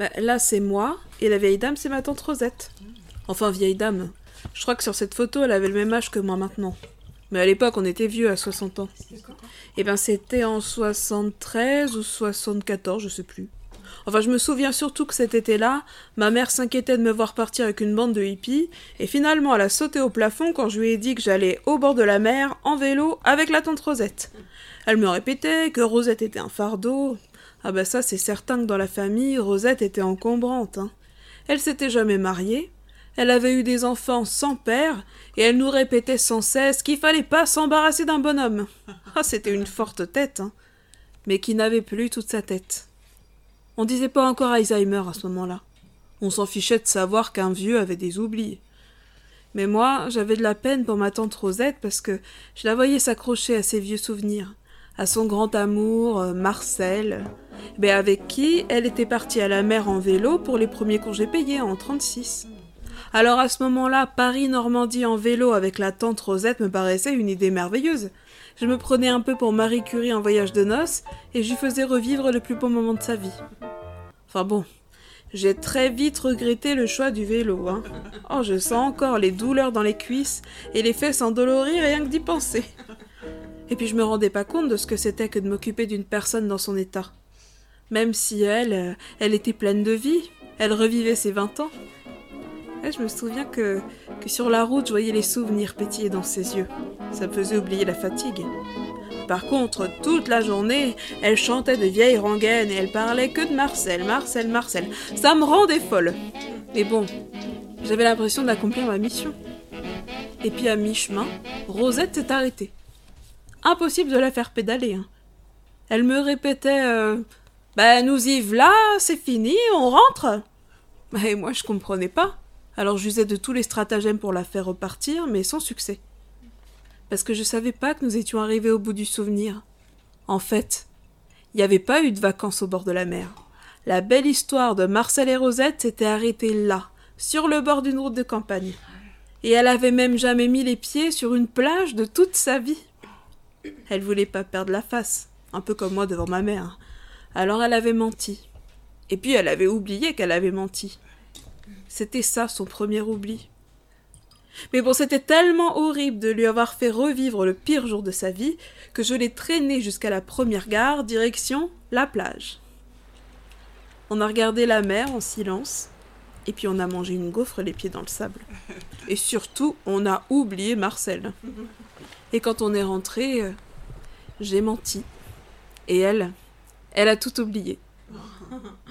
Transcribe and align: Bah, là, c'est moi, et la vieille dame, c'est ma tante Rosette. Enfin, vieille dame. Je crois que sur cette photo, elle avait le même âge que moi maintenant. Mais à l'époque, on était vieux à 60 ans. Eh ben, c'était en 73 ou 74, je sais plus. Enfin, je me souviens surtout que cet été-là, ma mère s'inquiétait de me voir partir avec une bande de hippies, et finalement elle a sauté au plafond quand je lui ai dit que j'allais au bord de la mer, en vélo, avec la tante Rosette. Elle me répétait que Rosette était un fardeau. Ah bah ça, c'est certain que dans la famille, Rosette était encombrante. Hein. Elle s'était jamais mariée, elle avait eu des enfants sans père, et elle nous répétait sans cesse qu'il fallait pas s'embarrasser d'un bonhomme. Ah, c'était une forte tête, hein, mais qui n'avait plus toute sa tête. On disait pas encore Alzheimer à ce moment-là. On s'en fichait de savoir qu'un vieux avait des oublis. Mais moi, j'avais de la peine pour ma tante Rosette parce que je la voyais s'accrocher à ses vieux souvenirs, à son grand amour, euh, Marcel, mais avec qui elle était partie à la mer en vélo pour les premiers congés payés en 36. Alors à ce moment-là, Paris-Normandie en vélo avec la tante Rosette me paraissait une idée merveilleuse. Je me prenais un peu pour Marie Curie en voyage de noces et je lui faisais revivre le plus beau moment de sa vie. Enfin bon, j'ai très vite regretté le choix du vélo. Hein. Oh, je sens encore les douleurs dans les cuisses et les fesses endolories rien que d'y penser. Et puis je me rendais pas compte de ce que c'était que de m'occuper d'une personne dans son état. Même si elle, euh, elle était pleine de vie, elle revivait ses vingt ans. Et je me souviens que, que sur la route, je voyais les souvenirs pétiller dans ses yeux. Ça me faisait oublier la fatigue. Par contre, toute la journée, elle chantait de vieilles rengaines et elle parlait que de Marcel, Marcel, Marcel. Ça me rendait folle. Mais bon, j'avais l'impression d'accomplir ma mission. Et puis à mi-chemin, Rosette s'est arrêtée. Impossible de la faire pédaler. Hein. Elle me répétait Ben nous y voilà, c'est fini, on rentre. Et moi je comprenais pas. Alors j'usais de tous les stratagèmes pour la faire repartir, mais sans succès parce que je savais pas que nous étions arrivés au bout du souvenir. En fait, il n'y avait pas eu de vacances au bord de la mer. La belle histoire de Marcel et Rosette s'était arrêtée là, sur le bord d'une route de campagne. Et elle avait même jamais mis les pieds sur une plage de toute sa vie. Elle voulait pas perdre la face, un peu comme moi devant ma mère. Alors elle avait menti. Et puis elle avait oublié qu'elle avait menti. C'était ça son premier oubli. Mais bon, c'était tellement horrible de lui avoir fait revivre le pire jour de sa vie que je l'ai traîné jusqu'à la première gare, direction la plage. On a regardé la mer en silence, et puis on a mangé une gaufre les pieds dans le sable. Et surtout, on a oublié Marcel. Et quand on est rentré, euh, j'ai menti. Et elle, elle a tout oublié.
Bah, 0.00 0.08
là, 0.16 0.38
c'est 0.38 0.60
moi, 0.60 0.96
et 1.20 1.28
la 1.28 1.36
vieille 1.36 1.58
dame, 1.58 1.76
c'est 1.76 1.90
ma 1.90 2.00
tante 2.00 2.22
Rosette. 2.22 2.70
Enfin, 3.28 3.50
vieille 3.50 3.74
dame. 3.74 4.08
Je 4.54 4.62
crois 4.62 4.74
que 4.74 4.82
sur 4.82 4.94
cette 4.94 5.12
photo, 5.12 5.44
elle 5.44 5.52
avait 5.52 5.68
le 5.68 5.74
même 5.74 5.92
âge 5.92 6.10
que 6.10 6.18
moi 6.18 6.38
maintenant. 6.38 6.74
Mais 7.30 7.40
à 7.40 7.44
l'époque, 7.44 7.76
on 7.76 7.84
était 7.84 8.06
vieux 8.06 8.30
à 8.30 8.36
60 8.38 8.78
ans. 8.78 8.88
Eh 9.76 9.84
ben, 9.84 9.98
c'était 9.98 10.44
en 10.44 10.62
73 10.62 11.98
ou 11.98 12.02
74, 12.02 13.02
je 13.02 13.10
sais 13.10 13.24
plus. 13.24 13.50
Enfin, 14.06 14.22
je 14.22 14.30
me 14.30 14.38
souviens 14.38 14.72
surtout 14.72 15.04
que 15.04 15.12
cet 15.12 15.34
été-là, 15.34 15.84
ma 16.16 16.30
mère 16.30 16.50
s'inquiétait 16.50 16.96
de 16.96 17.02
me 17.02 17.12
voir 17.12 17.34
partir 17.34 17.66
avec 17.66 17.82
une 17.82 17.94
bande 17.94 18.14
de 18.14 18.22
hippies, 18.22 18.70
et 19.00 19.06
finalement 19.06 19.54
elle 19.54 19.60
a 19.60 19.68
sauté 19.68 20.00
au 20.00 20.08
plafond 20.08 20.54
quand 20.54 20.70
je 20.70 20.80
lui 20.80 20.92
ai 20.92 20.96
dit 20.96 21.14
que 21.14 21.20
j'allais 21.20 21.60
au 21.66 21.76
bord 21.76 21.94
de 21.94 22.02
la 22.02 22.18
mer, 22.18 22.56
en 22.64 22.76
vélo, 22.76 23.18
avec 23.22 23.50
la 23.50 23.60
tante 23.60 23.80
Rosette. 23.80 24.32
Elle 24.86 24.96
me 24.96 25.08
répétait 25.08 25.70
que 25.70 25.82
Rosette 25.82 26.22
était 26.22 26.38
un 26.38 26.48
fardeau. 26.48 27.18
Ah 27.64 27.72
bah 27.72 27.84
ça, 27.84 28.02
c'est 28.02 28.16
certain 28.16 28.58
que 28.58 28.64
dans 28.64 28.76
la 28.76 28.86
famille, 28.86 29.38
Rosette 29.38 29.82
était 29.82 30.02
encombrante. 30.02 30.78
Hein. 30.78 30.90
Elle 31.48 31.60
s'était 31.60 31.90
jamais 31.90 32.18
mariée, 32.18 32.70
elle 33.16 33.30
avait 33.30 33.54
eu 33.54 33.62
des 33.62 33.84
enfants 33.84 34.24
sans 34.24 34.56
père, 34.56 35.04
et 35.36 35.42
elle 35.42 35.56
nous 35.56 35.70
répétait 35.70 36.18
sans 36.18 36.40
cesse 36.40 36.82
qu'il 36.82 36.98
fallait 36.98 37.22
pas 37.22 37.46
s'embarrasser 37.46 38.04
d'un 38.04 38.18
bonhomme. 38.18 38.66
Ah, 39.14 39.22
c'était 39.22 39.52
une 39.52 39.66
forte 39.66 40.12
tête, 40.12 40.40
hein, 40.40 40.52
mais 41.26 41.40
qui 41.40 41.54
n'avait 41.54 41.82
plus 41.82 42.10
toute 42.10 42.30
sa 42.30 42.42
tête. 42.42 42.86
On 43.76 43.84
disait 43.84 44.08
pas 44.08 44.28
encore 44.28 44.52
Alzheimer 44.52 45.02
à 45.08 45.12
ce 45.12 45.26
moment-là. 45.26 45.62
On 46.20 46.30
s'en 46.30 46.46
fichait 46.46 46.78
de 46.78 46.86
savoir 46.86 47.32
qu'un 47.32 47.52
vieux 47.52 47.80
avait 47.80 47.96
des 47.96 48.18
oublis. 48.18 48.58
Mais 49.54 49.66
moi, 49.66 50.06
j'avais 50.10 50.36
de 50.36 50.42
la 50.42 50.54
peine 50.54 50.84
pour 50.84 50.96
ma 50.96 51.10
tante 51.10 51.34
Rosette 51.34 51.78
parce 51.82 52.00
que 52.00 52.20
je 52.54 52.68
la 52.68 52.74
voyais 52.74 52.98
s'accrocher 52.98 53.56
à 53.56 53.62
ses 53.62 53.80
vieux 53.80 53.96
souvenirs, 53.96 54.54
à 54.98 55.06
son 55.06 55.26
grand 55.26 55.54
amour, 55.54 56.20
euh, 56.20 56.34
Marcel, 56.34 57.24
mais 57.78 57.90
avec 57.90 58.26
qui 58.28 58.64
elle 58.68 58.86
était 58.86 59.06
partie 59.06 59.40
à 59.40 59.48
la 59.48 59.62
mer 59.62 59.88
en 59.88 59.98
vélo 59.98 60.38
pour 60.38 60.58
les 60.58 60.66
premiers 60.66 60.98
congés 60.98 61.26
payés 61.26 61.60
en 61.60 61.76
36. 61.76 62.46
Alors 63.12 63.38
à 63.38 63.48
ce 63.48 63.62
moment-là, 63.64 64.06
Paris-Normandie 64.06 65.04
en 65.04 65.16
vélo 65.16 65.52
avec 65.52 65.78
la 65.78 65.90
tante 65.90 66.20
Rosette 66.20 66.60
me 66.60 66.70
paraissait 66.70 67.14
une 67.14 67.28
idée 67.28 67.50
merveilleuse. 67.50 68.10
Je 68.56 68.66
me 68.66 68.78
prenais 68.78 69.08
un 69.08 69.20
peu 69.20 69.36
pour 69.36 69.52
Marie 69.52 69.82
Curie 69.82 70.12
en 70.12 70.20
voyage 70.20 70.52
de 70.52 70.64
noces 70.64 71.02
et 71.34 71.42
je 71.42 71.50
lui 71.50 71.56
faisais 71.56 71.84
revivre 71.84 72.30
le 72.30 72.40
plus 72.40 72.54
beau 72.54 72.68
moment 72.68 72.94
de 72.94 73.02
sa 73.02 73.16
vie. 73.16 73.32
Enfin 74.28 74.44
bon, 74.44 74.64
j'ai 75.32 75.54
très 75.54 75.90
vite 75.90 76.18
regretté 76.18 76.74
le 76.74 76.86
choix 76.86 77.10
du 77.10 77.24
vélo. 77.24 77.68
Hein. 77.68 77.82
Oh, 78.30 78.42
je 78.42 78.58
sens 78.58 78.88
encore 78.88 79.18
les 79.18 79.30
douleurs 79.30 79.72
dans 79.72 79.82
les 79.82 79.96
cuisses 79.96 80.42
et 80.74 80.82
les 80.82 80.92
fesses 80.92 81.22
endolories 81.22 81.80
rien 81.80 82.00
que 82.00 82.08
d'y 82.08 82.20
penser. 82.20 82.64
Et 83.70 83.76
puis 83.76 83.86
je 83.86 83.94
me 83.94 84.02
rendais 84.02 84.30
pas 84.30 84.44
compte 84.44 84.68
de 84.68 84.76
ce 84.76 84.86
que 84.86 84.96
c'était 84.96 85.28
que 85.28 85.38
de 85.38 85.48
m'occuper 85.48 85.86
d'une 85.86 86.04
personne 86.04 86.48
dans 86.48 86.58
son 86.58 86.76
état. 86.76 87.12
Même 87.90 88.12
si 88.12 88.42
elle, 88.42 88.72
euh, 88.72 88.92
elle 89.20 89.32
était 89.32 89.52
pleine 89.52 89.84
de 89.84 89.92
vie, 89.92 90.30
elle 90.58 90.72
revivait 90.72 91.14
ses 91.14 91.30
vingt 91.32 91.58
ans. 91.60 91.70
Et 92.84 92.92
je 92.92 93.00
me 93.00 93.08
souviens 93.08 93.44
que, 93.44 93.80
que 94.20 94.28
sur 94.28 94.50
la 94.50 94.64
route, 94.64 94.86
je 94.86 94.92
voyais 94.92 95.12
les 95.12 95.22
souvenirs 95.22 95.74
pétiller 95.74 96.08
dans 96.08 96.22
ses 96.22 96.56
yeux. 96.56 96.66
Ça 97.12 97.26
me 97.26 97.32
faisait 97.32 97.58
oublier 97.58 97.84
la 97.84 97.94
fatigue. 97.94 98.44
Par 99.28 99.46
contre, 99.46 99.88
toute 100.02 100.28
la 100.28 100.40
journée, 100.40 100.96
elle 101.22 101.36
chantait 101.36 101.76
de 101.76 101.86
vieilles 101.86 102.18
rengaines 102.18 102.70
et 102.70 102.74
elle 102.74 102.90
parlait 102.90 103.30
que 103.30 103.48
de 103.48 103.54
Marcel, 103.54 104.04
Marcel, 104.04 104.48
Marcel. 104.48 104.88
Ça 105.14 105.34
me 105.34 105.44
rendait 105.44 105.78
folle. 105.78 106.14
Mais 106.74 106.84
bon, 106.84 107.06
j'avais 107.84 108.04
l'impression 108.04 108.42
d'accomplir 108.42 108.86
ma 108.86 108.98
mission. 108.98 109.32
Et 110.42 110.50
puis 110.50 110.68
à 110.68 110.76
mi-chemin, 110.76 111.26
Rosette 111.68 112.14
s'est 112.14 112.32
arrêtée. 112.32 112.72
Impossible 113.62 114.10
de 114.10 114.18
la 114.18 114.30
faire 114.30 114.50
pédaler. 114.50 114.94
Hein. 114.94 115.06
Elle 115.88 116.04
me 116.04 116.20
répétait 116.20 116.82
Ben 117.76 118.06
nous 118.06 118.28
y 118.28 118.40
voilà, 118.40 118.72
c'est 118.98 119.16
fini, 119.16 119.56
on 119.74 119.90
rentre. 119.90 120.42
Et 121.24 121.34
moi 121.34 121.52
je 121.52 121.62
comprenais 121.62 122.08
pas. 122.08 122.38
Alors 122.76 122.96
j'usais 122.96 123.24
de 123.24 123.36
tous 123.36 123.52
les 123.52 123.62
stratagèmes 123.62 124.18
pour 124.18 124.32
la 124.32 124.44
faire 124.44 124.66
repartir, 124.66 125.26
mais 125.26 125.42
sans 125.42 125.60
succès 125.60 126.00
parce 127.10 127.24
que 127.24 127.34
je 127.34 127.42
savais 127.42 127.72
pas 127.72 127.92
que 127.92 128.04
nous 128.04 128.16
étions 128.16 128.40
arrivés 128.40 128.70
au 128.70 128.78
bout 128.78 128.92
du 128.92 129.04
souvenir. 129.04 129.62
En 130.28 130.38
fait, 130.38 130.86
il 131.52 131.58
n'y 131.58 131.64
avait 131.64 131.80
pas 131.80 132.02
eu 132.02 132.12
de 132.12 132.20
vacances 132.20 132.62
au 132.62 132.68
bord 132.68 132.84
de 132.84 132.92
la 132.92 133.04
mer. 133.04 133.34
La 133.84 134.00
belle 134.00 134.26
histoire 134.26 134.76
de 134.76 134.86
Marcel 134.86 135.28
et 135.28 135.36
Rosette 135.36 135.82
s'était 135.82 136.06
arrêtée 136.06 136.54
là, 136.54 136.88
sur 137.18 137.48
le 137.48 137.60
bord 137.60 137.82
d'une 137.82 137.98
route 137.98 138.14
de 138.14 138.22
campagne. 138.22 138.74
Et 139.42 139.50
elle 139.50 139.66
avait 139.66 139.90
même 139.90 140.16
jamais 140.16 140.46
mis 140.46 140.62
les 140.62 140.76
pieds 140.76 141.10
sur 141.10 141.34
une 141.34 141.48
plage 141.48 141.96
de 141.96 142.04
toute 142.04 142.36
sa 142.36 142.60
vie. 142.60 142.78
Elle 143.88 144.02
voulait 144.02 144.26
pas 144.26 144.44
perdre 144.44 144.72
la 144.72 144.82
face, 144.82 145.28
un 145.52 145.60
peu 145.60 145.74
comme 145.74 145.94
moi 145.94 146.06
devant 146.06 146.26
ma 146.26 146.42
mère. 146.42 146.78
Alors 147.34 147.62
elle 147.62 147.72
avait 147.72 147.92
menti. 147.92 148.48
Et 149.10 149.16
puis 149.16 149.34
elle 149.34 149.48
avait 149.48 149.66
oublié 149.66 150.14
qu'elle 150.14 150.32
avait 150.32 150.50
menti. 150.50 150.98
C'était 151.88 152.22
ça 152.22 152.48
son 152.48 152.64
premier 152.64 153.00
oubli. 153.00 153.48
Mais 154.72 154.82
bon, 154.82 154.92
c'était 154.92 155.20
tellement 155.20 155.78
horrible 155.78 156.18
de 156.18 156.30
lui 156.30 156.46
avoir 156.46 156.74
fait 156.74 156.90
revivre 156.90 157.44
le 157.44 157.54
pire 157.54 157.86
jour 157.86 158.02
de 158.02 158.10
sa 158.10 158.30
vie 158.30 158.56
que 158.92 159.02
je 159.02 159.14
l'ai 159.14 159.30
traîné 159.30 159.80
jusqu'à 159.80 160.10
la 160.10 160.20
première 160.20 160.68
gare, 160.68 161.04
direction 161.04 161.70
la 161.92 162.06
plage. 162.06 162.58
On 164.10 164.20
a 164.20 164.26
regardé 164.26 164.66
la 164.66 164.82
mer 164.82 165.12
en 165.12 165.20
silence, 165.20 165.88
et 166.46 166.52
puis 166.52 166.66
on 166.66 166.78
a 166.78 166.86
mangé 166.86 167.14
une 167.14 167.30
gaufre 167.30 167.62
les 167.62 167.72
pieds 167.72 167.90
dans 167.90 168.00
le 168.00 168.08
sable. 168.08 168.40
Et 169.08 169.16
surtout, 169.16 169.76
on 169.86 170.04
a 170.06 170.24
oublié 170.30 170.74
Marcel. 170.74 171.32
Et 172.32 172.40
quand 172.40 172.62
on 172.62 172.74
est 172.74 172.82
rentré, 172.82 173.42
euh, 173.42 173.52
j'ai 174.40 174.60
menti. 174.60 175.02
Et 175.88 175.98
elle, 175.98 176.32
elle 176.92 177.08
a 177.08 177.16
tout 177.16 177.40
oublié. 177.40 177.78